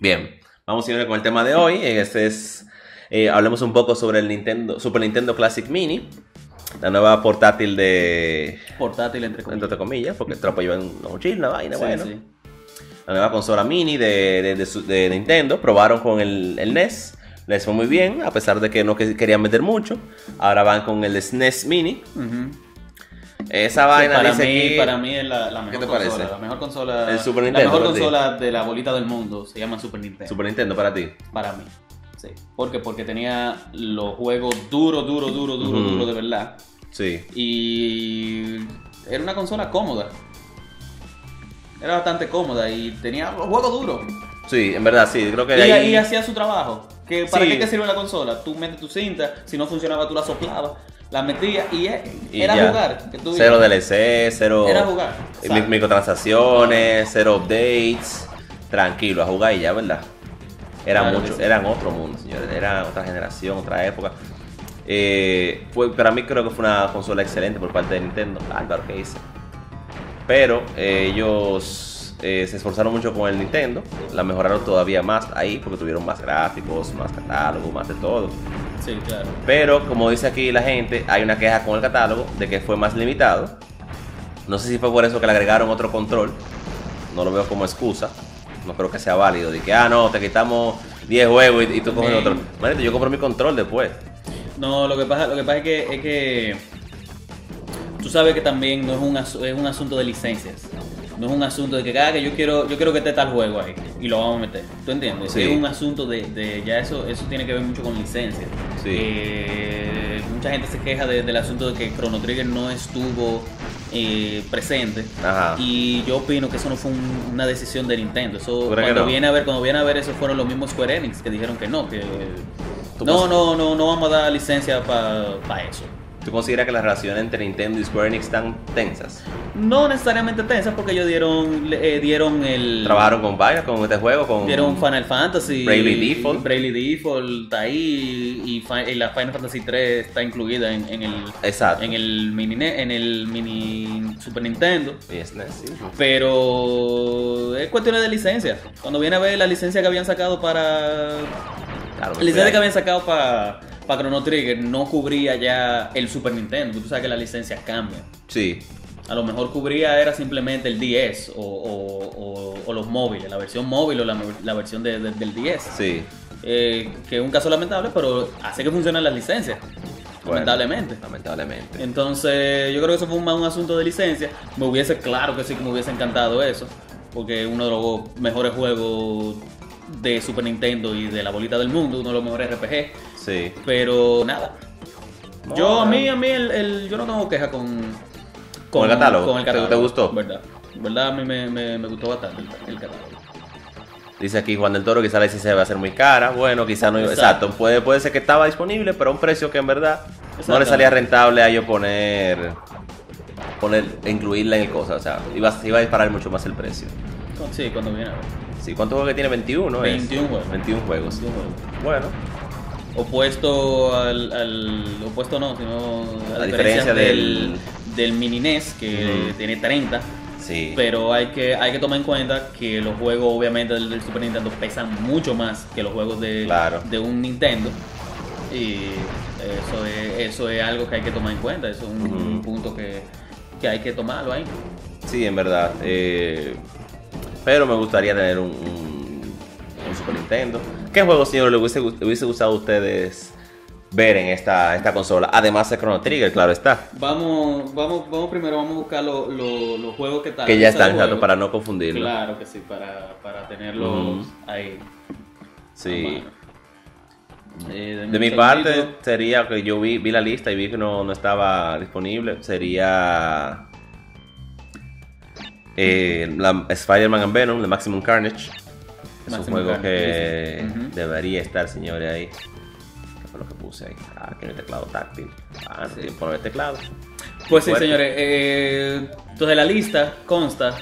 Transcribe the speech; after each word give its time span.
Bien, 0.00 0.38
vamos 0.66 0.86
a 0.88 0.92
ir 0.92 1.06
con 1.06 1.16
el 1.16 1.22
tema 1.22 1.44
de 1.44 1.54
hoy. 1.54 1.78
Este 1.82 2.26
es, 2.26 2.66
eh, 3.10 3.30
hablemos 3.30 3.62
un 3.62 3.72
poco 3.72 3.94
sobre 3.94 4.18
el 4.18 4.28
Nintendo, 4.28 4.78
Super 4.80 5.00
Nintendo 5.02 5.34
Classic 5.34 5.66
Mini. 5.68 6.08
La 6.82 6.90
nueva 6.90 7.22
portátil 7.22 7.76
de... 7.76 8.58
Portátil, 8.78 9.24
entre 9.24 9.42
comillas. 9.42 9.62
Entre 9.62 9.78
comillas, 9.78 10.16
porque 10.16 10.34
te 10.34 10.46
lo 10.46 10.54
en 10.74 10.80
una 11.00 11.08
mochila, 11.08 11.36
una 11.38 11.48
vaina, 11.48 11.76
Sí, 11.76 11.82
bueno. 11.82 12.04
sí. 12.04 12.20
La 13.06 13.12
nueva 13.14 13.30
consola 13.30 13.62
mini 13.62 13.96
de, 13.96 14.42
de- 14.42 14.54
de 14.56 14.66
su- 14.66 14.84
de 14.84 15.08
Nintendo. 15.08 15.60
Probaron 15.60 16.00
con 16.00 16.20
el, 16.20 16.58
el 16.58 16.74
NES. 16.74 17.14
Les 17.46 17.64
fue 17.64 17.72
muy 17.72 17.86
bien, 17.86 18.22
a 18.24 18.32
pesar 18.32 18.58
de 18.58 18.68
que 18.68 18.82
no 18.82 18.96
que- 18.96 19.16
querían 19.16 19.40
meter 19.40 19.62
mucho. 19.62 19.96
Ahora 20.38 20.64
van 20.64 20.82
con 20.82 21.04
el 21.04 21.22
SNES 21.22 21.66
Mini. 21.66 22.02
Ujú. 22.16 22.50
Esa 23.48 23.86
vaina 23.86 24.16
para, 24.16 24.30
dice 24.30 24.44
mí, 24.44 24.58
aquí- 24.66 24.76
para 24.76 24.98
mí 24.98 25.14
es 25.14 25.24
la, 25.24 25.50
la 25.50 25.62
mejor 25.62 25.80
te 25.80 25.86
consola. 25.86 26.08
parece? 26.10 26.32
La 26.32 26.38
mejor 26.38 26.58
consola. 26.58 27.10
El 27.10 27.18
Super 27.20 27.42
La 27.44 27.50
Nintendo, 27.50 27.68
mejor 27.70 27.82
para 27.82 27.94
ti. 27.94 28.00
consola 28.00 28.32
de 28.36 28.52
la 28.52 28.62
bolita 28.62 28.92
del 28.92 29.06
mundo 29.06 29.46
se 29.46 29.58
llama 29.60 29.78
Super 29.78 30.00
Nintendo. 30.00 30.28
Super 30.28 30.46
Nintendo 30.46 30.74
para 30.74 30.92
ti. 30.92 31.08
Para 31.32 31.52
mí. 31.52 31.64
Sí. 32.16 32.28
¿Por 32.56 32.70
qué? 32.72 32.78
Porque 32.80 33.04
tenía 33.04 33.56
los 33.72 34.14
juegos 34.16 34.54
duros, 34.70 35.06
duros, 35.06 35.32
duros, 35.34 35.58
duros, 35.58 35.80
Ujú. 35.82 35.90
duros 35.90 36.06
de 36.08 36.12
verdad. 36.14 36.56
Sí. 36.90 37.24
Y 37.34 38.56
era 39.08 39.22
una 39.22 39.34
consola 39.34 39.70
cómoda. 39.70 40.08
Era 41.82 41.94
bastante 41.96 42.28
cómoda 42.28 42.70
y 42.70 42.90
tenía 43.02 43.30
los 43.32 43.46
juegos 43.48 43.70
duros. 43.80 44.00
Sí, 44.48 44.72
en 44.74 44.82
verdad, 44.82 45.08
sí. 45.12 45.28
Creo 45.30 45.46
que 45.46 45.58
Y 45.58 45.70
ahí... 45.70 45.96
hacía 45.96 46.22
su 46.22 46.32
trabajo. 46.32 46.86
Que 47.06 47.26
¿Para 47.26 47.44
Sí. 47.44 47.50
qué 47.52 47.56
te 47.58 47.66
sirve 47.66 47.86
la 47.86 47.94
consola? 47.94 48.42
Tú 48.42 48.54
metes 48.54 48.80
tu 48.80 48.88
cinta, 48.88 49.34
si 49.44 49.56
no 49.58 49.66
funcionaba 49.66 50.08
tú 50.08 50.14
la 50.14 50.24
soplabas, 50.24 50.72
la 51.16 51.22
metías 51.22 51.64
y, 51.72 51.88
y 52.30 52.42
era 52.42 52.54
ya. 52.54 52.68
jugar. 52.68 53.10
que 53.10 53.16
tú 53.16 53.32
Cero. 53.34 53.58
DLC, 53.58 54.30
cero... 54.30 54.68
Era 54.68 54.84
jugar. 54.84 55.14
Exacto. 55.42 55.68
microtransacciones, 55.68 57.08
cero 57.10 57.36
updates. 57.36 58.28
Tranquilo, 58.70 59.22
a 59.22 59.26
jugar 59.26 59.54
y 59.54 59.60
ya, 59.60 59.72
¿verdad? 59.72 60.00
Era 60.84 61.00
Claro 61.00 61.16
que 61.16 61.22
mucho, 61.22 61.36
sí. 61.38 61.42
eran 61.42 61.64
otro 61.64 61.90
mundo, 61.90 62.18
señores. 62.18 62.50
Era 62.54 62.84
otra 62.84 63.02
generación, 63.02 63.56
otra 63.56 63.86
época. 63.86 64.12
Eh, 64.86 65.66
fue, 65.72 65.90
para 65.96 66.10
mí 66.10 66.24
creo 66.24 66.44
que 66.44 66.50
fue 66.50 66.64
una 66.66 66.90
consola 66.92 67.22
excelente 67.22 67.58
por 67.58 67.72
parte 67.72 67.94
de 67.94 68.00
Nintendo. 68.00 68.38
Álvaro, 68.54 68.82
¿qué 68.86 68.98
hice? 68.98 69.16
Pero 70.26 70.64
eh, 70.76 71.10
ellos 71.12 72.14
eh, 72.20 72.46
se 72.46 72.58
esforzaron 72.58 72.92
mucho 72.92 73.14
con 73.14 73.30
el 73.30 73.38
Nintendo. 73.38 73.82
La 74.12 74.22
mejoraron 74.22 74.62
todavía 74.66 75.02
más 75.02 75.28
ahí 75.34 75.58
porque 75.64 75.78
tuvieron 75.78 76.04
más 76.04 76.20
gráficos, 76.20 76.92
más 76.92 77.10
catálogo, 77.10 77.72
más 77.72 77.88
de 77.88 77.94
todo. 77.94 78.28
Sí, 78.86 78.94
claro. 79.06 79.26
Pero 79.44 79.86
como 79.88 80.08
dice 80.10 80.26
aquí 80.28 80.50
la 80.52 80.62
gente, 80.62 81.04
hay 81.08 81.22
una 81.22 81.38
queja 81.38 81.64
con 81.64 81.74
el 81.74 81.82
catálogo 81.82 82.24
de 82.38 82.48
que 82.48 82.60
fue 82.60 82.76
más 82.76 82.94
limitado. 82.94 83.58
No 84.48 84.58
sé 84.58 84.68
si 84.68 84.78
fue 84.78 84.90
por 84.92 85.04
eso 85.04 85.20
que 85.20 85.26
le 85.26 85.32
agregaron 85.32 85.68
otro 85.68 85.90
control. 85.92 86.30
No 87.14 87.24
lo 87.24 87.32
veo 87.32 87.46
como 87.48 87.64
excusa. 87.64 88.10
No 88.66 88.74
creo 88.74 88.90
que 88.90 88.98
sea 88.98 89.16
válido. 89.16 89.50
De 89.50 89.60
que, 89.60 89.74
ah, 89.74 89.88
no, 89.88 90.08
te 90.10 90.20
quitamos 90.20 90.76
10 91.08 91.28
juegos 91.28 91.64
y, 91.68 91.74
y 91.78 91.80
tú 91.80 91.92
coges 91.94 92.14
otro. 92.14 92.36
Manito, 92.60 92.80
yo 92.80 92.92
compro 92.92 93.10
mi 93.10 93.18
control 93.18 93.56
después. 93.56 93.90
No, 94.58 94.86
lo 94.88 94.96
que 94.96 95.04
pasa, 95.04 95.26
lo 95.26 95.34
que 95.36 95.42
pasa 95.42 95.58
es 95.58 95.62
que, 95.64 95.94
es 95.94 96.00
que 96.00 96.56
tú 98.02 98.08
sabes 98.08 98.34
que 98.34 98.40
también 98.40 98.86
no 98.86 98.92
es 98.94 99.00
un, 99.00 99.16
es 99.16 99.54
un 99.54 99.66
asunto 99.66 99.96
de 99.98 100.04
licencias. 100.04 100.62
No 101.18 101.26
es 101.26 101.32
un 101.32 101.42
asunto 101.42 101.76
de 101.76 101.82
que 101.82 101.92
cada 101.92 102.12
que 102.12 102.22
yo 102.22 102.32
quiero, 102.32 102.68
yo 102.68 102.76
quiero 102.76 102.92
que 102.92 102.98
esté 102.98 103.12
tal 103.14 103.32
juego 103.32 103.60
ahí 103.60 103.74
y 104.00 104.06
lo 104.08 104.18
vamos 104.18 104.36
a 104.36 104.40
meter. 104.40 104.64
¿Tú 104.84 104.92
entiendes? 104.92 105.32
Sí. 105.32 105.42
Es 105.42 105.56
un 105.56 105.64
asunto 105.64 106.06
de, 106.06 106.22
de- 106.22 106.62
ya 106.64 106.78
eso, 106.78 107.06
eso 107.06 107.24
tiene 107.28 107.46
que 107.46 107.54
ver 107.54 107.62
mucho 107.62 107.82
con 107.82 107.94
licencias. 107.94 108.48
Sí. 108.90 108.96
Eh, 108.98 110.22
mucha 110.34 110.50
gente 110.50 110.66
se 110.68 110.78
queja 110.78 111.06
de- 111.06 111.22
del 111.22 111.36
asunto 111.36 111.70
de 111.70 111.74
que 111.74 111.94
Chrono 111.96 112.18
Trigger 112.20 112.46
no 112.46 112.70
estuvo 112.70 113.42
eh, 113.92 114.42
presente. 114.50 115.04
Ajá. 115.24 115.54
Y 115.58 116.02
yo 116.04 116.18
opino 116.18 116.48
que 116.50 116.56
eso 116.56 116.68
no 116.68 116.76
fue 116.76 116.90
un- 116.90 117.30
una 117.32 117.46
decisión 117.46 117.86
de 117.88 117.96
Nintendo. 117.96 118.38
Eso 118.38 118.58
¿Tú 118.58 118.70
crees 118.70 118.76
que 118.76 118.82
cuando 118.82 119.00
no? 119.02 119.06
viene 119.06 119.26
a 119.26 119.30
ver, 119.30 119.44
cuando 119.44 119.62
viene 119.62 119.78
a 119.78 119.82
ver 119.84 119.96
eso 119.96 120.12
fueron 120.12 120.36
los 120.36 120.46
mismos 120.46 120.70
Square 120.70 120.96
Enix 120.96 121.22
que 121.22 121.30
dijeron 121.30 121.56
que 121.56 121.68
no, 121.68 121.88
que 121.88 122.00
¿Tú 122.98 123.04
no, 123.04 123.26
no, 123.28 123.54
no, 123.56 123.74
no 123.74 123.86
vamos 123.86 124.10
a 124.12 124.16
dar 124.16 124.32
licencia 124.32 124.82
para 124.82 125.62
eso. 125.62 125.84
¿Tú 126.26 126.32
consideras 126.32 126.66
que 126.66 126.72
las 126.72 126.82
relaciones 126.82 127.20
entre 127.20 127.44
Nintendo 127.44 127.78
y 127.78 127.84
Square 127.84 128.08
Enix 128.08 128.24
están 128.24 128.56
tensas? 128.74 129.22
No 129.54 129.86
necesariamente 129.86 130.42
tensas 130.42 130.74
porque 130.74 130.90
ellos 130.90 131.06
dieron 131.06 131.72
eh, 131.72 132.00
dieron 132.02 132.44
el 132.44 132.82
¿Trabajaron 132.82 133.22
con 133.22 133.38
vainas, 133.38 133.62
con 133.62 133.80
este 133.84 133.96
juego? 133.98 134.26
Con... 134.26 134.44
dieron 134.44 134.76
Final 134.76 135.04
Fantasy, 135.04 135.64
Bravely 135.64 136.14
Default. 136.14 136.42
Bravely 136.42 136.96
Default 136.96 137.44
está 137.44 137.60
ahí 137.60 138.42
y, 138.44 138.90
y 138.90 138.94
la 138.96 139.10
Final 139.10 139.30
Fantasy 139.34 139.60
3 139.60 140.06
está 140.08 140.20
incluida 140.20 140.74
en, 140.74 140.88
en 140.88 141.04
el 141.04 141.14
Exacto. 141.44 141.84
en 141.84 141.92
el 141.92 142.32
mini 142.32 142.56
en 142.60 142.90
el 142.90 143.28
mini 143.28 144.16
Super 144.18 144.42
Nintendo. 144.42 144.96
Y 145.08 145.24
SNES, 145.24 145.54
sí. 145.64 145.72
Pero 145.96 147.54
es 147.56 147.68
cuestión 147.68 147.94
de 147.94 148.08
licencia. 148.08 148.58
Cuando 148.80 148.98
viene 148.98 149.14
a 149.14 149.20
ver 149.20 149.38
la 149.38 149.46
licencia 149.46 149.80
que 149.80 149.86
habían 149.86 150.04
sacado 150.04 150.40
para 150.40 151.10
Claro, 151.96 152.14
La 152.14 152.24
licencia 152.24 152.50
que 152.50 152.56
habían 152.56 152.72
sacado 152.72 153.06
para 153.06 153.60
Chrono 153.98 154.22
Trigger 154.22 154.58
no 154.62 154.84
cubría 154.86 155.36
ya 155.36 155.90
el 155.94 156.08
Super 156.08 156.32
Nintendo. 156.34 156.72
porque 156.74 156.82
Tú 156.84 156.88
sabes 156.88 157.02
que 157.02 157.08
las 157.08 157.18
licencias 157.18 157.60
cambian. 157.64 158.02
Sí. 158.28 158.58
A 159.08 159.14
lo 159.14 159.22
mejor 159.22 159.52
cubría 159.52 160.00
era 160.00 160.12
simplemente 160.12 160.68
el 160.68 160.80
10 160.80 161.32
o, 161.36 161.40
o- 161.40 162.10
o- 162.54 162.58
o 162.66 162.72
los 162.72 162.86
móviles, 162.88 163.30
la 163.30 163.36
versión 163.36 163.66
móvil 163.66 164.00
o 164.00 164.04
la, 164.04 164.16
la 164.42 164.54
versión 164.54 164.82
de- 164.82 164.98
de- 164.98 165.12
del 165.12 165.32
10. 165.34 165.62
Sí. 165.76 166.02
Eh, 166.42 166.90
que 167.08 167.16
es 167.16 167.22
un 167.22 167.30
caso 167.30 167.48
lamentable, 167.48 167.90
pero 167.94 168.28
hace 168.42 168.64
que 168.64 168.70
funcionen 168.70 169.04
las 169.04 169.14
licencias. 169.14 169.58
Bueno, 170.24 170.40
lamentablemente. 170.44 170.96
Lamentablemente. 171.00 171.82
Entonces, 171.82 172.74
yo 172.74 172.80
creo 172.82 172.88
que 172.88 172.94
eso 172.96 173.06
fue 173.06 173.20
más 173.20 173.36
un 173.36 173.44
asunto 173.44 173.78
de 173.78 173.84
licencia. 173.84 174.28
Me 174.56 174.66
hubiese, 174.66 174.98
claro 174.98 175.36
que 175.36 175.44
sí 175.44 175.54
que 175.54 175.62
me 175.62 175.70
hubiese 175.70 175.92
encantado 175.92 176.42
eso. 176.42 176.66
Porque 177.14 177.42
es 177.44 177.48
uno 177.48 177.64
de 177.64 177.70
los 177.70 178.20
mejores 178.20 178.52
juegos 178.52 179.36
de 180.10 180.20
Super 180.22 180.44
Nintendo 180.44 180.94
y 180.94 181.06
de 181.08 181.22
la 181.22 181.30
bolita 181.30 181.58
del 181.58 181.68
mundo, 181.68 182.00
uno 182.00 182.08
de 182.10 182.14
los 182.14 182.24
mejores 182.24 182.50
RPG. 182.50 182.92
Sí. 183.16 183.52
Pero 183.64 184.22
nada. 184.24 184.52
No, 185.46 185.54
yo, 185.56 185.80
a 185.82 185.84
no. 185.84 185.90
mí, 185.90 186.08
a 186.08 186.16
mí, 186.16 186.28
el, 186.28 186.50
el- 186.50 186.88
yo 186.88 186.96
no 186.96 187.04
tengo 187.04 187.28
queja 187.28 187.50
con, 187.50 187.80
¿Con 188.70 188.84
el 188.84 188.90
catálogo? 188.90 189.26
Con 189.26 189.38
el 189.38 189.44
¿Te- 189.44 189.50
te 189.52 189.56
catálogo. 189.58 189.82
gustó? 189.82 190.12
¿Verdad? 190.12 190.40
¿Verdad? 190.76 191.08
A 191.08 191.12
mí 191.12 191.24
me, 191.24 191.48
me- 191.48 191.78
me 191.78 191.88
gustó 191.88 192.08
bastante 192.08 192.42
el, 192.42 192.48
el 192.74 192.80
catálogo. 192.80 193.06
Dice 194.18 194.38
aquí 194.38 194.56
Juan 194.56 194.72
del 194.72 194.82
Toro, 194.82 195.02
quizá 195.02 195.18
la 195.18 195.26
licencia 195.26 195.54
va 195.54 195.62
a 195.62 195.66
ser 195.66 195.76
muy 195.76 195.90
cara. 195.90 196.30
Bueno, 196.30 196.64
quizá 196.66 196.90
no. 196.90 196.98
Exacto. 196.98 197.20
Exacto. 197.20 197.50
Puede, 197.50 197.80
puede 197.82 198.00
ser 198.00 198.12
que 198.12 198.18
estaba 198.18 198.46
disponible, 198.46 198.94
pero 198.94 199.10
a 199.10 199.12
un 199.12 199.18
precio 199.20 199.50
que 199.50 199.58
en 199.58 199.66
verdad 199.66 200.00
no 200.48 200.58
le 200.58 200.64
salía 200.66 200.88
rentable 200.90 201.42
a 201.42 201.48
ellos 201.48 201.64
poner. 201.66 202.52
poner 203.60 203.84
incluirla 204.06 204.56
en 204.56 204.62
el 204.62 204.70
cosa. 204.70 204.94
O 204.94 205.00
sea, 205.00 205.18
iba, 205.34 205.54
iba 205.64 205.78
a 205.78 205.80
disparar 205.82 206.10
mucho 206.10 206.30
más 206.30 206.46
el 206.46 206.54
precio. 206.54 206.88
Sí, 207.52 207.68
cuando 207.72 207.90
viene 207.92 208.10
a 208.10 208.14
ver. 208.14 208.20
Sí, 208.66 208.74
¿cuántos 208.74 208.96
juegos 208.96 209.08
que 209.10 209.14
tiene? 209.14 209.28
21, 209.30 209.84
es? 209.84 209.92
21 210.08 210.28
juegos. 210.28 210.50
21 210.50 210.80
juegos. 210.86 211.20
Bueno. 211.84 212.06
Opuesto 212.96 213.94
al, 213.96 214.32
al- 214.32 214.84
Opuesto 215.06 215.38
no, 215.38 215.56
sino 215.56 216.02
a, 216.34 216.42
A 216.42 216.46
diferencia 216.46 216.92
diferencia 216.92 216.94
del, 216.94 217.52
del- 217.52 217.96
del 217.96 218.12
mini 218.12 218.40
NES, 218.40 218.74
que 218.80 219.32
tiene 219.38 219.56
30. 219.56 220.00
sí. 220.40 220.72
Pero 220.74 221.12
hay 221.12 221.26
que, 221.28 221.54
hay 221.54 221.72
que 221.72 221.78
tomar 221.78 221.98
en 221.98 222.04
cuenta 222.04 222.48
que 222.58 222.80
los 222.80 222.96
juegos, 222.98 223.32
obviamente, 223.36 223.74
del, 223.74 223.88
del 223.88 224.02
Super 224.02 224.22
Nintendo 224.22 224.50
pesan 224.58 225.02
mucho 225.02 225.34
más 225.34 225.66
que 225.74 225.82
los 225.82 225.92
juegos 225.92 226.20
de, 226.20 226.44
Claro. 226.46 226.82
de 226.90 226.98
un 226.98 227.22
Nintendo. 227.22 227.70
Y 228.52 228.74
eso 229.38 229.86
es, 229.86 230.30
eso 230.30 230.48
es 230.50 230.62
algo 230.62 230.88
que 230.88 230.96
hay 230.96 231.02
que 231.02 231.10
tomar 231.12 231.32
en 231.32 231.38
cuenta. 231.38 231.68
Eso 231.68 231.82
es 231.84 231.88
un 231.90 232.42
punto 232.42 232.74
que, 232.74 233.00
que 233.60 233.68
hay 233.68 233.78
que 233.80 233.92
tomarlo 233.92 234.32
ahí. 234.32 234.44
Sí, 235.06 235.24
en 235.24 235.36
verdad. 235.36 235.70
eh, 235.82 236.54
pero 237.46 237.64
me 237.64 237.74
gustaría 237.76 238.12
tener 238.12 238.40
un, 238.40 238.50
un- 238.50 239.22
un 239.88 239.94
Super 239.96 240.14
Nintendo. 240.16 240.60
¿Qué 240.92 241.02
juegos, 241.02 241.30
señor, 241.30 241.50
le 241.52 241.56
hubiese, 241.58 241.80
le 241.80 242.04
hubiese 242.04 242.24
gustado 242.24 242.50
a 242.50 242.54
ustedes 242.56 243.32
ver 243.92 244.16
en 244.16 244.26
esta, 244.26 244.74
esta 244.74 244.92
consola? 244.92 245.30
Además 245.32 245.70
de 245.70 245.78
Chrono 245.78 246.00
Trigger, 246.00 246.32
claro 246.32 246.50
está. 246.50 246.88
Vamos, 246.94 247.72
vamos, 247.72 248.10
vamos 248.10 248.28
primero, 248.30 248.56
vamos 248.56 248.72
a 248.72 248.74
buscar 248.78 249.04
lo- 249.04 249.30
lo- 249.30 249.78
los 249.78 249.94
juegos 249.94 250.22
que 250.24 250.30
están. 250.30 250.44
Que 250.46 250.58
ya 250.58 250.70
están, 250.70 250.86
exacto, 250.90 251.04
juegos. 251.06 251.20
para 251.20 251.36
no 251.36 251.52
confundirlo. 251.52 252.00
Claro 252.00 252.36
que 252.38 252.46
sí, 252.46 252.62
para, 252.68 253.14
para 253.22 253.46
tenerlos 253.46 254.26
ahí. 254.48 254.78
Sí. 255.72 256.24
Eh, 257.70 258.08
De 258.10 258.18
mi 258.18 258.30
parte, 258.32 258.96
sería 259.02 259.46
que 259.48 259.62
yo 259.62 259.80
vi, 259.80 259.98
vi 259.98 260.10
la 260.10 260.20
lista 260.20 260.50
y 260.50 260.56
vi 260.56 260.68
que 260.70 260.76
no, 260.76 261.04
no 261.04 261.12
estaba 261.12 261.78
disponible. 261.78 262.42
Sería 262.42 263.68
eh, 265.76 266.36
Spider-Man 266.70 267.22
and 267.22 267.32
Venom 267.32 267.60
de 267.60 267.66
Maximum 267.66 268.00
Carnage. 268.02 268.50
Es 269.26 269.32
un 269.32 269.38
Maximum 269.38 269.44
juego 269.62 269.70
Carnage, 269.72 269.88
que 269.88 270.64
sí, 270.68 270.80
sí. 270.80 270.90
Debería 270.94 271.42
estar, 271.42 271.68
señores, 271.68 272.12
ahí. 272.12 272.26
¿Qué 272.26 273.28
fue 273.28 273.40
lo 273.40 273.48
que 273.48 273.54
puse 273.54 273.86
ahí? 273.86 273.96
Ah, 274.16 274.36
que 274.38 274.46
el 274.46 274.54
teclado 274.54 274.84
táctil. 274.86 275.28
Ah, 275.68 275.86
no 275.88 275.94
Sí. 275.94 276.00
tiempo 276.02 276.30
el 276.32 276.40
teclado. 276.40 276.78
Pues 277.48 277.64
sí, 277.64 277.74
señores. 277.76 278.14
eh, 278.16 279.08
entonces 279.30 279.56
la 279.56 279.64
lista 279.64 280.14
consta 280.26 280.78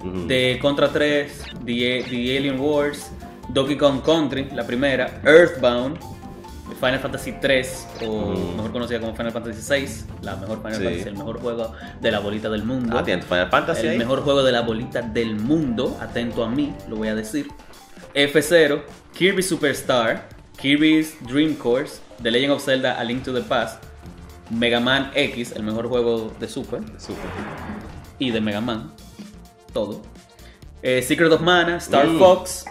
Ujú. 0.00 0.26
de 0.26 0.58
Contra 0.60 0.88
3, 0.88 1.44
The, 1.64 2.04
The 2.08 2.36
Alien 2.36 2.60
Wars, 2.60 3.10
Donkey 3.48 3.76
Kong 3.76 4.02
Country, 4.02 4.48
la 4.54 4.66
primera, 4.66 5.20
Earthbound, 5.24 5.98
Final 6.80 6.98
Fantasy 7.00 7.32
3, 7.40 7.86
o 8.06 8.30
Mm. 8.32 8.56
mejor 8.56 8.72
conocida 8.72 9.00
como 9.00 9.14
Final 9.14 9.32
Fantasy 9.32 9.62
6, 9.62 10.04
la 10.22 10.36
mejor 10.36 10.58
Final 10.58 10.76
Sí. 10.76 10.84
Fantasy, 10.84 11.08
el 11.08 11.16
mejor 11.16 11.40
juego 11.40 11.72
de 12.00 12.10
la 12.10 12.18
bolita 12.20 12.48
del 12.50 12.64
mundo. 12.64 12.96
Ah, 12.98 13.02
tiene 13.04 13.22
tu 13.22 13.28
Final 13.28 13.50
Fantasy 13.50 13.82
el 13.86 13.88
ahí. 13.92 13.98
mejor 13.98 14.22
juego 14.22 14.42
de 14.42 14.52
la 14.52 14.60
bolita 14.62 15.02
del 15.02 15.36
mundo, 15.36 15.96
atento 16.00 16.44
a 16.44 16.48
mí, 16.50 16.74
lo 16.88 16.96
voy 16.96 17.08
a 17.08 17.14
decir. 17.14 17.48
F0, 18.14 18.82
Kirby 19.16 19.42
Superstar, 19.42 20.28
Kirby's 20.60 21.16
Dream 21.26 21.54
Course, 21.54 22.00
The 22.22 22.30
Legend 22.30 22.52
of 22.52 22.62
Zelda 22.64 22.98
A 22.98 23.04
Link 23.04 23.24
to 23.24 23.32
the 23.32 23.40
Past, 23.42 23.82
Mega 24.50 24.78
Man 24.80 25.10
X, 25.14 25.52
el 25.52 25.62
mejor 25.62 25.88
juego 25.88 26.32
de 26.38 26.48
Super, 26.48 26.80
Super. 26.98 27.24
y 28.18 28.30
de 28.30 28.40
Mega 28.40 28.60
Man, 28.60 28.92
todo. 29.72 30.02
Eh, 30.82 31.02
Secret 31.02 31.32
of 31.32 31.40
Mana, 31.40 31.76
Star 31.78 32.06
Mm. 32.06 32.18
Fox, 32.18 32.66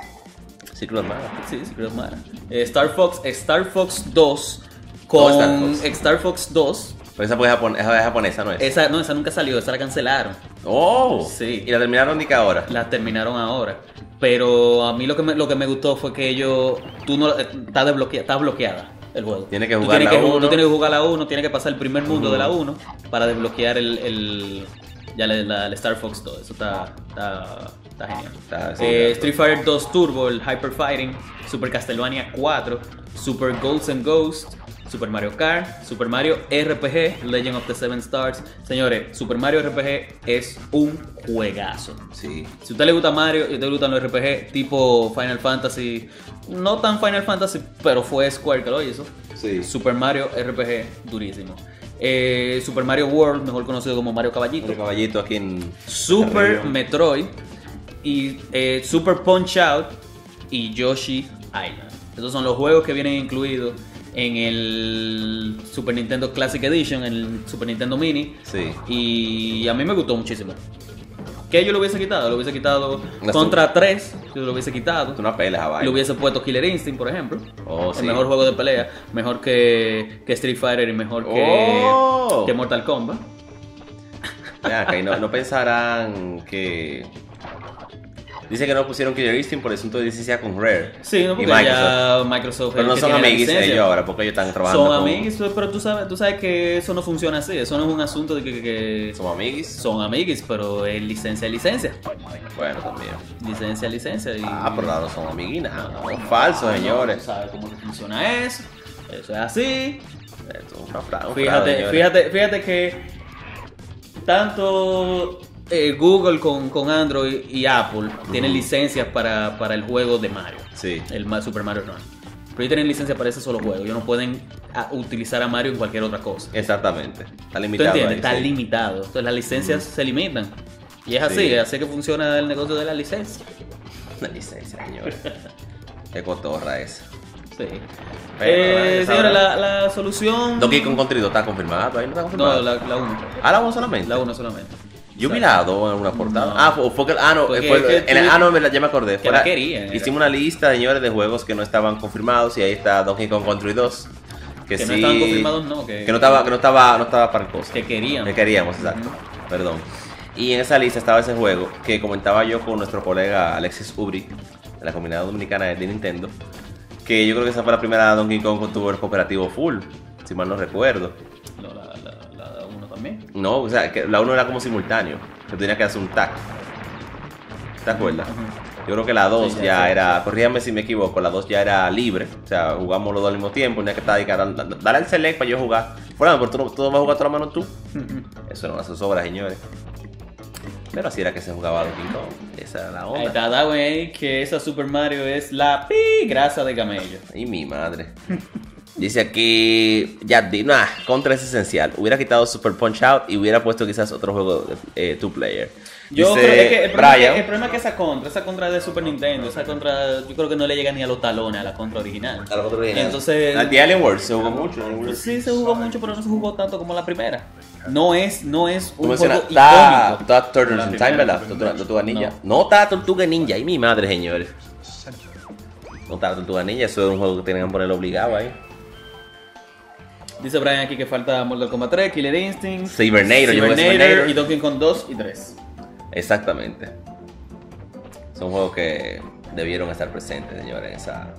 Mana. 0.91 1.44
sí, 1.50 1.63
Secret 1.65 1.88
of 1.88 1.94
Mana, 1.95 2.21
Eh, 2.50 2.62
Star 2.63 2.89
Fox, 2.89 3.21
Star 3.24 3.65
Fox 3.65 4.13
2 4.13 4.62
Todo 5.09 5.24
con 5.30 5.31
Star 5.33 5.59
Fox. 5.59 5.83
Star 5.85 6.18
Fox 6.19 6.53
2. 6.53 6.95
Pero 7.15 7.25
esa, 7.25 7.38
japon- 7.38 7.75
esa 7.77 7.97
es 8.00 8.03
japonesa, 8.06 8.44
¿no 8.44 8.51
es? 8.51 8.62
Esa, 8.62 8.89
no, 8.89 9.00
esa 9.00 9.13
nunca 9.13 9.30
salió, 9.30 9.59
esa 9.59 9.71
la 9.71 9.77
cancelaron. 9.77 10.33
¡Oh! 10.65 11.24
Sí. 11.30 11.63
Y 11.68 11.71
la 11.71 11.77
terminaron 11.77 12.18
ni 12.18 12.25
que 12.25 12.33
ahora. 12.33 12.65
La 12.69 12.89
terminaron 12.89 13.38
ahora. 13.38 13.80
Pero 14.19 14.83
a 14.85 14.94
mí 14.94 15.06
lo 15.06 15.15
que 15.15 15.21
me, 15.21 15.35
lo 15.35 15.47
que 15.47 15.53
me 15.56 15.65
gustó 15.68 15.95
fue 15.95 16.12
que 16.13 16.27
ellos. 16.30 16.80
Tú 17.06 17.18
no. 17.18 17.38
eh, 17.38 17.47
Está, 17.68 17.85
desbloquea, 17.85 18.21
está 18.21 18.35
bloqueada 18.38 18.89
el 19.13 19.24
juego. 19.25 19.44
Tiene 19.44 19.68
que 19.68 19.75
Tú 19.75 19.81
jugar 19.83 20.00
tienes 20.00 20.13
la 20.15 20.19
que 20.21 20.25
ju- 20.25 20.30
uno. 20.31 20.39
Tú 20.39 20.47
tienes 20.50 20.65
que 20.65 20.71
jugar 20.71 20.89
la 20.91 21.03
1, 21.03 21.27
tienes 21.27 21.44
que 21.45 21.50
pasar 21.51 21.74
el 21.74 21.77
primer 21.77 22.01
mundo 22.03 22.31
de 22.31 22.38
la 22.39 22.50
1 22.50 22.75
para 23.12 23.27
desbloquear 23.27 23.77
el. 23.77 23.97
el 24.00 24.65
ya 25.15 25.27
la, 25.27 25.35
la- 25.35 25.68
el 25.68 25.74
Star 25.74 25.95
Fox 25.97 26.24
2. 26.24 26.39
Eso 26.41 26.53
está. 26.53 26.95
Está, 27.09 27.68
está 27.94 28.07
genial. 28.07 28.34
Eh, 28.34 28.40
claro. 28.50 28.74
Street 29.13 29.36
Fighter 29.36 29.66
2 29.66 29.92
Turbo, 29.92 30.28
el 30.28 30.42
Hyper 30.42 30.72
Fighting, 30.72 31.16
Super 31.50 31.72
Castlevania 31.72 32.31
4, 32.34 32.80
Super 33.16 33.54
Ghosts 33.62 33.90
and 33.90 34.04
Ghosts, 34.04 34.57
Super 34.94 35.10
Mario 35.10 35.36
Kart, 35.36 35.84
Super 35.84 36.07
Mario 36.07 36.38
RPG, 36.51 37.24
Legend 37.25 37.56
of 37.56 37.66
the 37.66 37.74
Seven 37.74 38.00
Stars. 38.00 38.44
Señores, 38.63 39.18
Super 39.18 39.38
Mario 39.38 39.62
RPG 39.62 40.19
es 40.28 40.60
un 40.72 41.00
juegazo. 41.25 41.95
Sí. 42.12 42.45
Si 42.62 42.74
a 42.74 42.74
usted 42.74 42.86
le 42.86 42.92
gusta 42.92 43.10
Mario 43.10 43.48
y 43.50 43.54
a 43.54 43.56
usted 43.56 43.62
le 43.62 43.69
gustan 43.72 43.90
los 43.90 44.04
RPG 44.04 44.51
tipo 44.51 45.12
Final 45.16 45.40
Fantasy, 45.40 46.10
no 46.48 46.78
tan 46.78 47.00
Final 47.00 47.24
Fantasy, 47.24 47.60
pero 47.81 48.04
fue 48.04 48.30
Square 48.30 48.63
que 48.63 48.69
lo 48.69 48.84
hizo. 48.84 49.04
Sí. 49.36 49.63
Super 49.63 49.95
Mario 49.95 50.30
RPG, 50.30 51.10
durísimo. 51.10 51.56
Eh, 52.00 52.62
Super 52.63 52.84
Mario 52.84 53.07
World, 53.07 53.45
mejor 53.45 53.66
conocido 53.66 53.95
como 53.95 54.13
Mario 54.13 54.31
Caballito. 54.31 54.75
Caballito 54.75 55.19
aquí 55.19 55.38
en. 55.38 55.74
Super. 55.88 56.63
Metroid 56.66 57.25
y 58.03 58.38
eh, 58.51 58.81
Super 58.83 59.17
Punch 59.23 59.57
Out 59.57 59.85
y 60.50 60.73
Yoshi 60.73 61.19
Island. 61.50 61.91
Esos 62.17 62.31
son 62.31 62.44
los 62.44 62.55
juegos 62.57 62.83
que 62.83 62.94
vienen 62.94 63.13
incluidos 63.13 63.73
en 64.13 64.38
el 64.38 65.57
Super 65.71 65.95
Nintendo 65.95 66.31
Classic 66.31 66.63
Edition, 66.63 67.03
en 67.03 67.13
el 67.13 67.39
Super 67.47 67.67
Nintendo 67.67 67.97
Mini. 67.97 68.35
Sí. 68.44 68.71
Y 68.88 69.67
a 69.67 69.73
mí 69.73 69.83
me 69.83 69.94
gustó 69.94 70.15
muchísimo. 70.15 70.53
¿Qué 71.50 71.63
yo 71.63 71.71
lo 71.71 71.77
hubiese 71.79 72.00
quitado? 72.00 72.29
Lo 72.29 72.35
hubiese 72.35 72.51
quitado 72.51 73.00
contra 73.31 73.71
3, 73.71 74.15
yo 74.35 74.41
lo 74.41 74.53
hubiese 74.53 74.71
quitado. 74.71 75.13
Una 75.19 75.31
vaina. 75.31 75.81
Le 75.83 75.89
hubiese 75.89 76.15
puesto 76.15 76.44
Killer 76.44 76.65
Instinct, 76.65 76.97
por 76.97 77.07
ejemplo. 77.09 77.39
Oh, 77.67 77.91
el 77.91 77.95
sí. 77.95 78.03
mejor 78.03 78.25
juego 78.25 78.44
de 78.44 78.53
pelea. 78.53 78.89
Mejor 79.13 79.39
que, 79.39 80.23
que 80.25 80.33
Street 80.33 80.57
Fighter 80.57 80.89
y 80.89 80.94
mejor 80.94 81.25
que, 81.25 81.44
Oh. 81.45 82.44
que 82.47 82.53
Mortal 82.53 82.83
Kombat. 82.83 83.17
Ven 84.63 84.71
acá, 84.73 84.97
y 84.97 85.03
no, 85.03 85.15
no 85.19 85.29
pensarán 85.29 86.44
que. 86.49 87.06
Dice 88.50 88.66
que 88.66 88.74
no 88.74 88.86
pusieron 88.86 89.13
Killer 89.16 89.36
Instinct 89.36 89.63
por 89.63 89.72
el 89.72 89.78
asunto 89.78 89.98
de 89.98 90.06
licencia 90.06 90.40
con 90.40 90.60
Rare. 90.62 90.94
Sí, 91.01 91.24
no, 91.24 91.36
porque 91.36 91.48
Microsoft. 91.51 91.74
ya 91.80 92.24
Microsoft 92.30 92.74
Pero 92.75 92.88
no 92.88 92.98
son 92.98 93.12
amiguis 93.13 93.50
ellos 93.50 93.80
ahora, 93.80 94.06
porque 94.06 94.24
ellos 94.24 94.34
están 94.34 94.54
trabajando. 94.54 94.86
Son 94.88 94.95
con- 95.00 95.07
amiguis, 95.10 95.38
pero 95.56 95.69
tú 95.69 95.80
sabes, 95.80 96.07
tú 96.07 96.18
sabes 96.18 96.40
que 96.40 96.78
eso 96.78 96.94
no 96.94 97.01
funciona 97.01 97.40
así. 97.40 97.57
Eso 97.57 97.78
no 97.78 97.86
es 97.88 97.94
un 97.94 98.01
asunto 98.01 98.36
de 98.36 98.44
que, 98.44 99.13
Son 99.16 99.28
amiguis. 99.28 99.68
son 99.68 100.01
amiguis, 100.01 100.44
pero 100.48 100.86
es 100.86 101.01
licencia, 101.01 101.48
licencia. 101.50 101.94
Bueno, 102.57 102.80
también. 102.80 103.12
Licencia, 103.48 103.90
licencia. 103.90 104.36
Y... 104.38 104.44
Ah, 104.45 104.72
pero 104.75 104.88
no 104.88 105.10
son 105.10 105.28
amiguinas. 105.28 105.74
Son 105.74 106.18
falsos, 106.28 106.63
No, 106.63 106.74
señores. 106.74 107.18
No 107.18 107.24
sabes 107.24 107.51
cómo 107.51 107.68
funciona 107.68 108.44
eso. 108.45 108.63
Eso 109.12 109.31
es 109.34 109.40
así. 109.40 110.00
Esto 110.54 110.75
es 110.84 110.90
una 110.90 111.01
fra- 111.01 111.28
un 111.28 111.34
fraude, 111.34 111.42
Fíjate, 111.44 111.86
fíjate, 111.90 112.30
fíjate 112.30 112.62
que 112.62 113.13
tanto 114.25 115.40
eh, 115.69 115.94
Google 116.00 116.39
con, 116.39 116.69
con 116.69 116.89
Android 116.89 117.42
y 117.50 117.65
Apple 117.65 118.10
tienen 118.31 118.54
licencias 118.54 119.07
para, 119.07 119.57
para 119.57 119.74
el 119.75 119.83
juego 119.83 120.18
de 120.18 120.30
Mario. 120.30 120.60
Sí. 120.74 121.01
El 121.12 121.25
Super 121.42 121.63
Mario 121.63 121.83
Run. 121.88 121.95
Pero 122.51 122.62
ellos 122.63 122.69
tienen 122.69 122.88
licencia 122.88 123.15
para 123.15 123.30
ese 123.30 123.42
solo 123.42 123.60
juego. 123.60 123.83
Ellos 123.83 123.98
no 123.98 124.06
pueden 124.06 124.42
ah, 124.75 124.88
utilizar 124.92 125.42
a 125.42 125.48
Mario 125.48 125.71
en 125.71 125.77
cualquier 125.77 126.04
otra 126.04 126.19
cosa. 126.19 126.50
Exactamente. 126.54 127.24
Está 127.24 127.54
¿Tú 127.57 127.60
limitado. 127.62 127.89
entiendes? 127.89 128.12
ahí, 128.12 128.15
Está 128.18 128.33
limitado. 128.39 128.95
Entonces 128.98 129.24
las 129.24 129.33
licencias 129.33 129.83
se 129.83 130.04
limitan. 130.04 130.48
Y 131.06 131.15
es 131.15 131.24
así, 131.24 131.36
Sí. 131.50 131.56
así 131.56 131.80
que 131.80 131.86
funciona 131.86 132.38
el 132.38 132.48
negocio 132.48 132.75
de 132.75 132.86
la 132.86 132.94
licencia. 132.94 133.44
Una 134.21 134.30
licencia, 134.30 134.86
señores. 134.86 135.16
Qué 136.13 136.24
cotorra 136.24 136.80
esa. 136.80 137.06
Sí. 137.57 137.66
Eh, 138.39 139.06
hora- 139.09 139.31
la, 139.31 139.56
la 139.56 139.89
solución. 139.89 140.59
Donkey 140.59 140.81
Kong 140.81 140.95
Country 140.95 141.19
2 141.21 141.27
está 141.30 141.44
confirmado. 141.45 141.98
Ahí 142.00 142.06
no 142.06 142.12
está 142.12 142.21
No, 142.21 142.27
confirmado. 142.30 142.62
la 142.62 142.95
1. 142.98 143.18
Ah, 143.42 143.51
la 143.51 143.59
1 143.62 143.71
solamente. 143.71 144.07
La 144.09 144.18
1 144.19 144.33
solamente. 144.33 144.71
Yo 145.23 145.29
vi 145.29 145.39
la 145.39 145.63
2 145.63 145.93
en 145.95 145.99
una 146.01 146.11
portada. 146.11 146.53
No. 146.53 146.59
Ah, 146.59 146.71
fue, 146.75 146.89
fue 146.91 147.05
que. 147.05 147.15
Ah, 147.19 147.33
no. 147.33 147.47
Fue- 147.47 147.61
tú- 147.61 148.13
ah, 148.31 148.37
no, 148.39 148.47
en 148.47 148.53
verdad, 148.53 148.71
ya 148.71 148.79
me 148.79 148.87
acordé. 148.87 149.17
que 149.17 149.31
la 149.31 149.37
la- 149.39 149.43
querían, 149.43 149.83
era. 149.83 149.95
Hicimos 149.95 150.17
una 150.17 150.29
lista, 150.29 150.71
señores, 150.71 151.01
de 151.01 151.09
juegos 151.09 151.43
que 151.45 151.55
no 151.55 151.63
estaban 151.63 151.97
confirmados. 151.97 152.57
Y 152.57 152.61
ahí 152.61 152.71
está 152.73 153.03
Donkey 153.03 153.27
Kong 153.27 153.45
Country 153.45 153.73
2. 153.73 154.07
Que, 154.67 154.77
Que 154.77 154.77
sí. 154.77 154.85
no 154.87 154.93
estaban 154.95 155.19
confirmados, 155.19 155.65
no. 155.65 155.85
Que, 155.85 156.05
Que 156.05 156.11
no 156.11 156.17
estaba, 156.17 156.43
que 156.43 156.49
no 156.49 156.55
estaba, 156.55 156.97
no 156.97 157.03
estaba 157.03 157.31
para 157.31 157.45
el 157.45 157.51
costo. 157.51 157.73
que 157.73 157.83
querían. 157.83 158.25
Que 158.25 158.33
queríamos, 158.33 158.75
exacto. 158.77 159.09
Perdón. 159.49 159.75
Y 160.35 160.53
en 160.53 160.61
esa 160.61 160.79
lista 160.79 160.99
estaba 160.99 161.19
ese 161.19 161.33
juego 161.35 161.69
que 161.85 162.01
comentaba 162.01 162.43
yo 162.43 162.59
con 162.61 162.77
nuestro 162.77 163.03
colega 163.03 163.55
Alexis 163.55 163.93
Ubri, 163.95 164.21
de 164.79 164.85
la 164.85 164.91
comunidad 164.93 165.25
dominicana 165.25 165.65
de 165.65 165.85
Nintendo. 165.87 166.27
Que 167.05 167.27
yo 167.27 167.35
creo 167.35 167.43
que 167.45 167.51
esa 167.51 167.61
fue 167.63 167.71
la 167.73 167.79
primera 167.79 168.15
Donkey 168.15 168.39
Kong 168.41 168.61
que 168.61 168.67
tuvo 168.73 168.89
el 168.89 168.97
cooperativo 168.97 169.49
full, 169.49 169.79
si 170.23 170.33
mal 170.33 170.47
no 170.49 170.55
recuerdo. 170.55 171.11
No, 171.63 171.74
la, 171.74 171.86
la, 172.38 172.51
la 172.60 172.65
1 172.65 172.88
también. 172.88 173.25
No, 173.33 173.62
o 173.62 173.69
sea, 173.69 173.92
que 173.92 174.06
la 174.06 174.21
uno 174.21 174.33
era 174.33 174.45
como 174.45 174.60
simultáneo, 174.60 175.18
que 175.50 175.56
tenías 175.57 175.77
que 175.77 175.83
hacer 175.86 176.01
un 176.01 176.07
tag. 176.10 176.30
¿Te 177.83 177.92
acuerdas? 177.92 178.27
Yo 178.88 178.94
creo 178.95 179.06
que 179.06 179.13
la 179.13 179.30
2 179.30 179.54
Sí, 179.54 179.57
ya, 179.60 179.63
ya, 179.63 179.86
sí, 179.86 179.92
era, 179.92 180.21
corrígame 180.24 180.60
si 180.62 180.71
me 180.74 180.81
equivoco, 180.81 181.19
la 181.21 181.30
2 181.30 181.48
ya 181.48 181.62
era 181.62 181.89
libre. 181.89 182.27
O 182.44 182.48
sea, 182.48 182.75
jugamos 182.77 183.13
los 183.13 183.24
dos 183.24 183.30
al 183.30 183.38
mismo 183.38 183.51
tiempo, 183.51 183.80
tenía 183.81 183.94
que 183.94 184.01
estar 184.01 184.15
ahí, 184.15 184.25
dar- 184.25 184.54
darle 184.56 184.98
al 185.00 185.07
select 185.07 185.38
para 185.38 185.50
yo 185.50 185.57
jugar. 185.57 185.95
Bueno, 186.18 186.38
pero 186.39 186.50
tú, 186.51 186.57
no- 186.57 186.69
tú 186.69 186.83
vas 186.83 186.94
a 186.95 187.00
jugar 187.00 187.18
toda 187.18 187.30
la 187.30 187.39
mano 187.39 187.50
tú. 187.51 187.66
Eso 188.50 188.68
no 188.68 188.77
hace 188.80 188.95
sobra, 188.95 189.24
señores. 189.24 189.57
Pero 190.92 191.07
así 191.07 191.21
era 191.21 191.33
que 191.33 191.42
se 191.42 191.51
jugaba 191.54 191.83
Donkey 191.86 192.04
Kong. 192.06 192.57
Esa 192.57 192.80
era 192.81 192.92
la 192.92 193.01
Ahí 193.01 193.07
onda. 193.09 193.24
está 193.24 193.50
Darwin 193.50 193.80
ahí 193.80 194.12
que 194.12 194.42
esa 194.44 194.59
Super 194.59 194.85
Mario 194.85 195.26
es 195.26 195.52
la 195.52 195.87
pi 195.87 196.28
grasa 196.28 196.64
de 196.64 196.76
camello. 196.76 197.18
Y 197.33 197.45
mi 197.45 197.66
madre. 197.66 198.14
Dice 198.95 199.21
aquí, 199.21 200.19
ya 200.23 200.42
di, 200.44 200.64
nah, 200.64 200.85
contra 201.07 201.33
es 201.33 201.44
esencial. 201.44 201.94
Hubiera 201.97 202.18
quitado 202.18 202.45
Super 202.45 202.73
Punch 202.73 203.02
Out 203.02 203.23
y 203.28 203.38
hubiera 203.38 203.64
puesto 203.64 203.88
quizás 203.88 204.12
otro 204.12 204.33
juego 204.33 204.68
de 204.95 205.12
eh, 205.14 205.16
two 205.16 205.31
player. 205.31 205.71
Yo 206.12 206.35
Dice 206.35 206.47
creo 206.47 206.69
que 206.69 206.83
el 206.85 206.92
problema, 206.92 207.16
es 207.16 207.31
que 207.31 207.40
el 207.40 207.45
problema 207.45 207.66
es 207.66 207.71
que 207.71 207.78
esa 207.78 207.95
contra, 207.95 208.30
esa 208.30 208.45
contra 208.45 208.69
de 208.69 208.81
Super 208.81 209.04
Nintendo, 209.04 209.50
esa 209.50 209.64
contra, 209.64 210.19
yo 210.21 210.35
creo 210.35 210.47
que 210.47 210.56
no 210.56 210.68
le 210.68 210.76
llega 210.76 210.92
ni 210.92 211.02
a 211.02 211.07
los 211.07 211.19
talones 211.19 211.59
a 211.59 211.64
la 211.64 211.73
contra 211.73 212.02
original. 212.02 212.45
A 212.47 212.56
la 212.56 212.68
otra 212.68 212.78
original. 212.78 213.06
Entonces, 213.07 213.69
The 213.69 213.81
Alien 213.81 214.04
World 214.04 214.19
se 214.19 214.35
jugó 214.35 214.52
mucho. 214.52 215.16
Sí 215.16 215.42
se 215.42 215.50
jugó 215.50 215.73
mucho, 215.73 216.00
pero 216.00 216.14
no 216.16 216.21
se 216.21 216.30
jugó 216.30 216.54
tanto 216.54 216.78
como 216.78 216.94
la 216.94 217.04
primera. 217.04 217.47
No 217.88 218.14
es, 218.14 218.44
no 218.44 218.68
es 218.68 218.94
un 218.97 219.07
juego 219.07 219.14
está, 219.16 219.26
icónico. 219.26 220.21
está. 220.21 220.52
Tortuga, 220.52 221.73
Tortuga 221.73 222.04
Ninja. 222.04 222.30
No. 222.44 222.57
No. 222.57 222.62
está 222.64 222.88
Tortuga 222.88 223.26
Ninja. 223.26 223.57
Y 223.57 223.66
mi 223.66 223.80
madre, 223.80 224.07
señores. 224.07 224.50
No 226.07 226.16
está 226.16 226.35
Tortuga 226.35 226.64
Ninja. 226.64 226.85
Eso 226.85 227.02
es 227.06 227.09
un 227.09 227.18
juego 227.18 227.38
que 227.38 227.44
tenían 227.44 227.66
que 227.68 227.71
ponerlo 227.71 227.95
obligado 227.95 228.35
ahí. 228.35 228.54
Dice 230.44 230.59
Brian 230.59 230.81
aquí 230.81 230.97
que 230.97 231.06
falta 231.06 231.42
Mortal 231.45 231.69
Kombat 231.69 231.90
3, 231.92 232.12
Killer 232.12 232.35
Instinct, 232.35 232.88
Cybernator, 232.90 233.56
Cybernator 233.56 234.30
y 234.30 234.33
Donkey 234.33 234.59
Kong 234.59 234.78
2 234.78 235.07
y 235.09 235.16
3. 235.16 235.56
Exactamente. 236.12 236.90
Son 238.38 238.52
juegos 238.52 238.76
que 238.76 239.21
debieron 239.56 239.90
estar 239.90 240.12
presentes, 240.12 240.59
señores, 240.59 240.92
en 240.92 240.97
esa, 240.97 241.33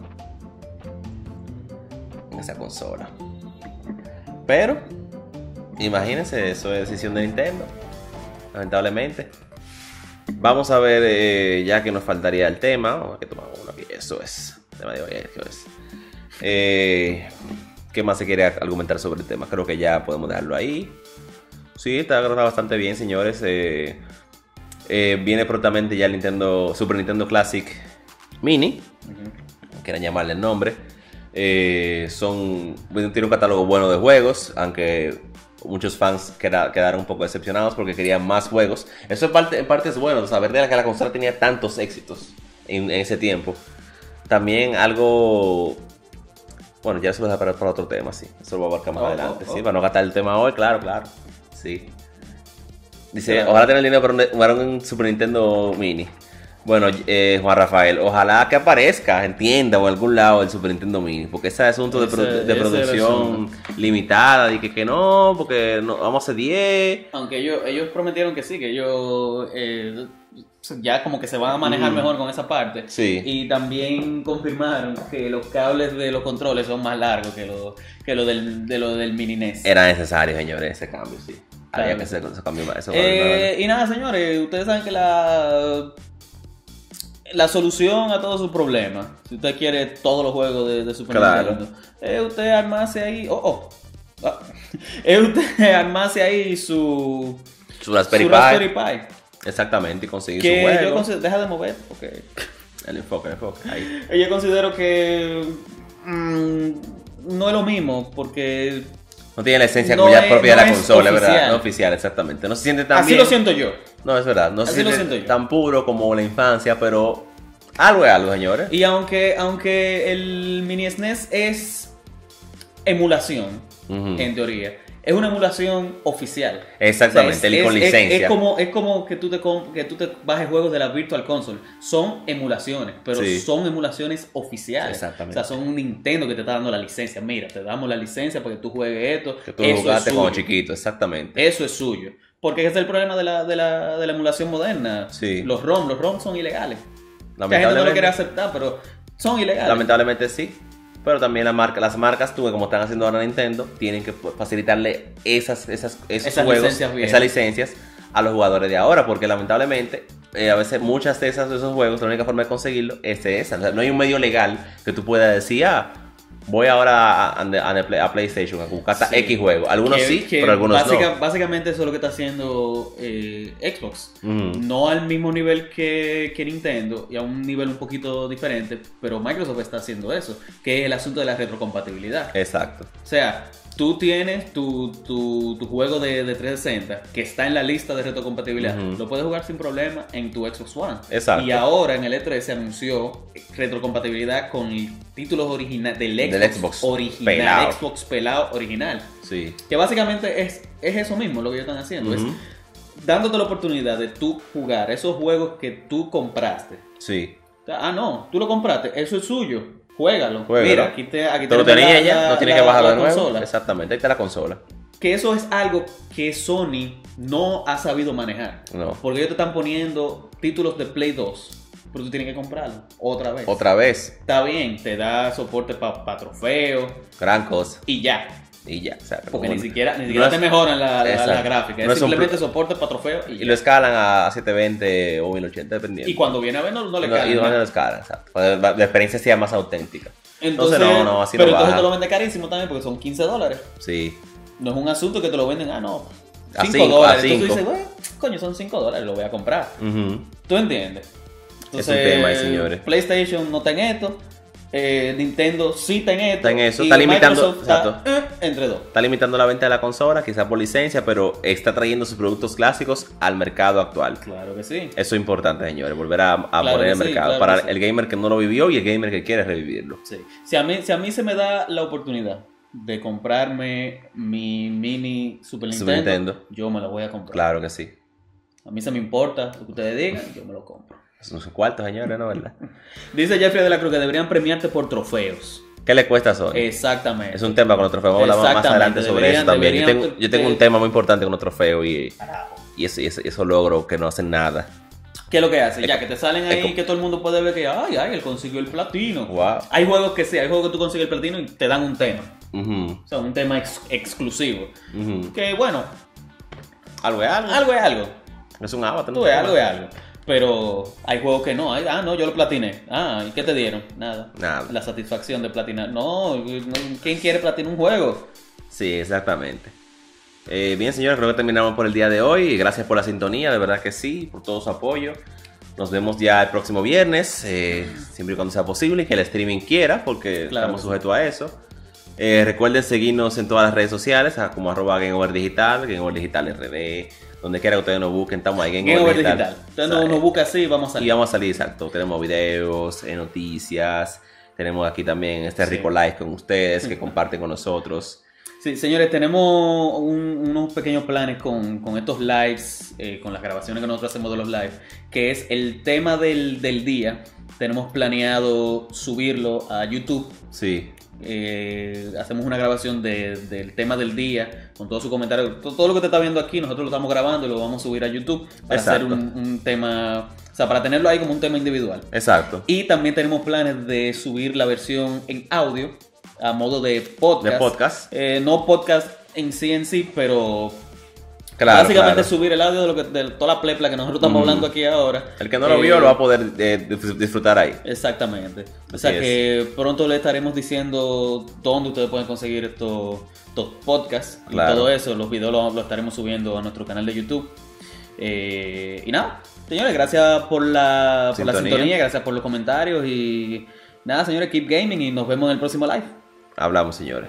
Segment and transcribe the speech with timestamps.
[2.32, 3.10] en esa consola.
[4.46, 4.78] Pero,
[5.78, 7.66] imagínense, eso es decisión de Nintendo.
[8.54, 9.28] Lamentablemente.
[10.32, 12.96] Vamos a ver, eh, ya que nos faltaría el tema.
[12.96, 13.84] Vamos a que tomamos uno aquí.
[13.90, 14.56] Eso es.
[14.78, 15.66] Tema de hoy, eso es.
[16.40, 17.28] Eh,
[17.94, 19.46] ¿Qué más se quiere argumentar sobre el tema?
[19.48, 20.92] Creo que ya podemos dejarlo ahí.
[21.76, 23.40] Sí, está bastante bien, señores.
[23.44, 24.00] Eh,
[24.88, 27.64] eh, viene prontamente ya el Nintendo Super Nintendo Classic
[28.42, 28.82] Mini,
[29.84, 30.74] quieran llamarle el nombre.
[31.32, 35.20] Eh, son tiene un catálogo bueno de juegos, aunque
[35.64, 38.86] muchos fans queda- quedaron un poco decepcionados porque querían más juegos.
[39.08, 41.78] Eso en parte, en parte es bueno, saber de la que la consola tenía tantos
[41.78, 42.34] éxitos
[42.68, 43.54] en, en ese tiempo.
[44.28, 45.76] también algo.
[46.84, 48.26] Bueno, ya eso lo dejo para, para otro tema, sí.
[48.40, 49.60] Eso lo voy a abarcar más Oh, adelante, oh, sí.
[49.62, 51.06] Para no gastar el tema hoy, claro, claro.
[51.52, 51.86] Sí.
[53.12, 53.50] Dice, Claro.
[53.50, 54.02] ojalá tener dinero
[54.38, 56.06] para un, Super Nintendo Mini.
[56.64, 60.70] Bueno, eh, Juan Rafael, ojalá que aparezca en tienda o en algún lado el Super
[60.70, 65.34] Nintendo Mini, porque ese asunto de, Ese- de el producción limitada, y que, que no,
[65.36, 67.06] porque no, vamos a hacer 10.
[67.12, 70.06] Aunque ellos, ellos prometieron que sí, que ellos eh,
[70.80, 71.94] ya como que se van a manejar Mm.
[71.94, 72.84] mejor con esa parte.
[72.88, 73.20] Sí.
[73.24, 78.14] Y también confirmaron que los cables de los controles son más largos que lo, que
[78.14, 79.64] lo del, de lo del mini NES.
[79.64, 81.34] Era necesario, señores, ese cambio, sí.
[81.72, 82.76] Había que hacer ese cambio más.
[82.78, 85.90] Eso Eh, y nada, señores, ustedes saben que la,
[87.32, 91.16] la solución a todos sus problemas, si usted quiere todos los juegos de, de Super
[91.16, 91.50] Claro.
[91.56, 93.68] Nintendo, es usted armarse ahí, oh, oh,
[94.24, 94.38] ah,
[95.04, 97.38] es usted armarse ahí su,
[97.80, 98.34] su Raspberry su Pi.
[98.36, 99.14] Raspberry Pi.
[99.44, 100.94] Exactamente, y conseguir su Que yo juego.
[100.94, 102.22] considero, deja de mover, porque
[102.86, 103.60] El enfoque, el enfoque.
[103.70, 104.20] Ahí.
[104.20, 105.44] yo considero que
[106.04, 106.68] mm,
[107.36, 108.82] no es lo mismo, porque
[109.36, 111.28] No tiene la esencia No es- propia no de la es consola, ¿verdad?
[111.30, 111.50] oficial.
[111.50, 112.48] No oficial, exactamente.
[112.48, 113.18] No se siente tan así bien.
[113.20, 113.72] lo siento yo.
[114.04, 114.50] No, es verdad.
[114.52, 115.26] No se Así lo siente siento yo.
[115.26, 117.26] tan puro como la infancia, pero
[117.78, 118.68] algo es algo, señores.
[118.70, 121.90] Y aunque, aunque el mini SNES es
[122.84, 123.46] emulación,
[123.88, 124.74] en teoría,
[125.06, 126.62] es una emulación oficial.
[126.78, 128.16] Exactamente, O sea, el con es, licencia.
[128.16, 129.40] es como, es como que, tú te,
[129.72, 131.58] que tú te bajes juegos de la Virtual Console.
[131.80, 133.38] Son emulaciones, pero Sí.
[133.40, 134.92] son emulaciones oficiales.
[134.96, 135.38] Exactamente.
[135.38, 137.20] O sea, son un Nintendo que te está dando la licencia.
[137.20, 139.36] Mira, te damos la licencia para que tú juegues esto.
[139.44, 141.46] que tú Eso jugaste es como chiquito, exactamente.
[141.46, 142.12] Eso es suyo.
[142.40, 145.08] Porque ese es el problema de la, de la, de la emulación moderna.
[145.10, 145.42] Sí.
[145.42, 146.78] Los ROM, los ROM son ilegales.
[147.36, 148.78] Mucha gente no lo quiere aceptar, pero
[149.16, 149.68] son ilegales.
[149.68, 150.54] lamentablemente sí.
[151.04, 155.10] Pero también la marca, las marcas, tú, como están haciendo ahora Nintendo, tienen que facilitarle
[155.24, 157.72] esas, esas, esos Esas juegos, licencias esas licencias
[158.12, 161.74] a los jugadores de ahora, porque lamentablemente eh, a veces muchas de esas de esos
[161.74, 163.56] juegos, la única forma de conseguirlo es esa.
[163.56, 165.92] O sea, no hay un medio legal que tú puedas decir, ah,
[166.46, 169.16] voy ahora a, a- a- a PlayStation a buscar hasta Sí.
[169.16, 169.68] X juego.
[169.70, 173.52] Algunos Que- sí, que pero algunos básica- Básicamente eso es lo que está haciendo eh,
[173.60, 174.12] Xbox.
[174.22, 174.50] no.
[174.50, 174.58] Ujú.
[174.60, 179.20] No al mismo nivel que, que Nintendo y a un nivel un poquito diferente, pero
[179.20, 182.34] Microsoft está haciendo eso, que es el asunto de la retrocompatibilidad.
[182.36, 182.84] Exacto.
[183.02, 187.62] O sea, tú tienes tu, tu, tu juego de, de 360 que está en la
[187.62, 188.76] lista de retrocompatibilidad.
[188.76, 190.96] Lo puedes jugar sin problema en tu Xbox One.
[191.10, 191.44] Exacto.
[191.46, 193.26] Y ahora en el E3 se anunció
[193.56, 194.70] retrocompatibilidad con
[195.14, 197.24] títulos originales del Xbox, Del Xbox original.
[197.24, 197.72] pelado.
[197.72, 199.02] Xbox pelado original.
[199.22, 199.54] Sí.
[199.68, 202.14] Que básicamente es, es eso mismo lo que ellos están haciendo.
[202.14, 202.22] Es
[203.04, 206.78] dándote la oportunidad de tú jugar esos juegos que tú compraste.
[206.98, 207.36] Sí.
[207.68, 209.62] Ah, no, tú lo compraste, eso es suyo.
[209.96, 210.44] Juégalo.
[210.44, 210.68] Juégalo.
[210.70, 212.94] Mira, aquí te, aquí Tú lo tenías ya, la- no tienes la- que bajarlo la
[212.96, 213.14] de nuevo.
[213.16, 213.40] consola.
[213.40, 214.58] Exactamente, ahí está la consola.
[215.00, 215.84] Que eso es algo
[216.14, 218.62] que Sony no ha sabido manejar.
[218.72, 218.92] No.
[219.00, 221.50] Porque ellos te están poniendo títulos de Play 2,
[221.92, 223.44] pero tú tienes que comprarlo otra vez.
[223.46, 227.80] Otra vez, Está bien, te da soporte para trofeos gran cosa.
[227.86, 228.26] y ya.
[228.66, 228.96] Y ya.
[229.00, 231.84] o sea, Porque ni siquiera, ni No siquiera es- te mejoran la, la- gráfica.
[231.84, 236.10] No es es simplemente soporte para trofeos y, lo escalan a 720 o 1080, dependiendo.
[236.10, 237.30] Y cuando viene a ver, no, no le cae.
[237.32, 238.32] y no lo escalan, exacto.
[238.34, 240.10] Que La la experiencia sea más auténtica.
[240.40, 241.76] Entonces, no, no, así pero no entonces baja.
[241.76, 243.58] te lo vende carísimo también porque son 15 dólares.
[243.80, 244.16] Sí.
[244.60, 246.06] No es un asunto que te lo venden, ah, no,
[246.56, 247.22] A 5 cinco, dólares.
[247.22, 247.54] a Entonces tú cinco.
[247.54, 249.68] dices, bueno, coño, son 5 dólares, lo voy a comprar.
[250.48, 251.10] ¿Tú entiendes?
[251.72, 252.80] Es un tema señores.
[252.80, 254.18] PlayStation no está en esto.
[254.76, 256.36] Eh, Nintendo sí está en esto.
[256.36, 258.80] Está en eso, y está limitando- está, eh, entre dos.
[258.88, 262.56] Está limitando la venta de la consola, quizás por licencia, pero está trayendo sus productos
[262.56, 264.18] clásicos al mercado actual.
[264.18, 264.90] Claro que sí.
[264.96, 267.26] Eso es importante, señores, volver a, a Claro poner el sí, mercado.
[267.36, 267.66] claro para sí.
[267.68, 270.00] el gamer que no lo vivió y el gamer que quiere revivirlo.
[270.02, 270.16] Sí.
[270.44, 275.38] Si, a mí, si a mí se me da la oportunidad de comprarme mi mini
[275.44, 276.46] Super Nintendo, Super Nintendo.
[276.50, 277.32] yo me lo voy a comprar.
[277.32, 277.90] Claro que sí.
[278.66, 280.96] A mí se me importa lo que ustedes digan, yo me lo compro.
[281.24, 282.26] Son sus cuartos, señores, ¿no?
[282.28, 282.52] ¿Verdad?
[283.12, 285.62] Dice Jeffrey de la Cruz que deberían premiarte por trofeos.
[285.84, 286.52] ¿Qué le cuesta a Sony?
[286.54, 287.36] Exactamente.
[287.36, 288.14] Es un tema con los trofeos.
[288.14, 289.74] Vamos a hablar más adelante sobre deberían- eso también.
[289.74, 292.12] Yo tengo, yo tengo un tema muy importante con los trofeos y,
[292.76, 294.66] y eso, y eso, eso logro que no hacen nada.
[295.30, 295.86] ¿Qué es lo que hace?
[295.86, 298.22] Ya que te salen ahí que todo el mundo puede ver que, ay, ay, él
[298.22, 299.26] consiguió el platino.
[299.26, 299.58] Wow.
[299.70, 301.96] Hay juegos que sí, hay juegos que tú consigues el platino y te dan un
[301.96, 302.20] tema.
[302.52, 304.68] O sea, un tema ex- exclusivo.
[305.34, 305.82] Que bueno,
[307.02, 307.52] Algo es algo.
[307.52, 308.08] algo es algo.
[308.60, 309.12] Es un avatar.
[309.12, 309.40] Tú tema.
[309.40, 309.88] algo es algo.
[310.26, 311.72] Pero hay juegos que no.
[311.74, 312.82] Hay- ah, no, yo lo platiné.
[312.88, 313.82] Ah, ¿y qué te dieron?
[313.98, 314.32] Nada.
[314.38, 314.66] Nada.
[314.70, 315.90] La satisfacción de platinar.
[315.90, 316.42] No,
[317.02, 318.28] ¿quién quiere platinar un juego?
[318.70, 319.70] Sí, exactamente.
[320.48, 322.56] Eh, bien, señores, creo que terminamos por el día de hoy.
[322.56, 325.12] Gracias por la sintonía, de verdad que sí, por todo su apoyo.
[325.76, 329.20] Nos vemos ya el próximo viernes, eh, siempre y cuando sea posible y que el
[329.20, 330.86] streaming quiera, porque Claro estamos sí.
[330.86, 331.60] sujetos a eso.
[332.16, 336.14] Eh, recuerden seguirnos en todas las redes sociales, como arroba Game Over Digital, Game Over
[336.14, 337.08] Digital RD.
[337.44, 339.56] Donde quiera que ustedes nos busquen, estamos ahí en Game Over Over Digital.
[339.68, 341.10] Entonces nos, nos busca así y vamos a Y salir.
[341.12, 341.90] vamos a salir, exacto.
[341.90, 344.22] Tenemos videos, eh, noticias.
[344.56, 345.70] Tenemos aquí también este Sí.
[345.72, 348.22] rico live con ustedes que comparten con nosotros.
[348.62, 353.82] Sí, señores, tenemos un- unos pequeños planes con, con estos lives, eh, con las grabaciones
[353.82, 357.24] que nosotros hacemos de los lives, que es el tema del, del día.
[357.58, 360.32] Tenemos planeado subirlo a YouTube.
[360.50, 360.92] Sí,
[361.26, 365.56] Eh, hacemos una grabación de- del tema del día, con todo su comentario.
[365.56, 367.82] Todo, todo lo que te está viendo aquí, nosotros lo estamos grabando y lo vamos
[367.82, 369.14] a subir a YouTube para hacer Exacto.
[369.14, 372.00] un, un tema, o sea, para tenerlo ahí como un tema individual.
[372.12, 372.62] exacto.
[372.66, 375.96] Y también tenemos planes de subir la versión en audio
[376.40, 377.52] a modo de podcast.
[377.54, 378.12] De podcast.
[378.12, 380.72] Eh, no podcast en sí en sí, pero
[381.56, 382.28] Claro, básicamente claro.
[382.28, 384.42] subir el audio de, lo que, de toda la plepla que nosotros estamos Mm.
[384.42, 385.34] hablando aquí ahora.
[385.38, 387.74] El que no lo Eh, vio lo va a poder eh, disfrutar ahí.
[387.84, 388.64] Exactamente.
[388.92, 389.20] O Así sea es.
[389.20, 394.72] que pronto le estaremos diciendo dónde ustedes pueden conseguir estos, estos podcasts Claro.
[394.72, 395.14] y todo eso.
[395.14, 397.48] Los videos los lo estaremos subiendo a nuestro canal de YouTube.
[398.18, 401.72] Eh, y nada, señores, gracias por la, por la Sintonía.
[401.72, 403.66] sintonía, gracias por los comentarios y
[404.04, 406.04] nada, señores, keep gaming y nos vemos en el próximo live.
[406.56, 407.28] Hablamos, señores.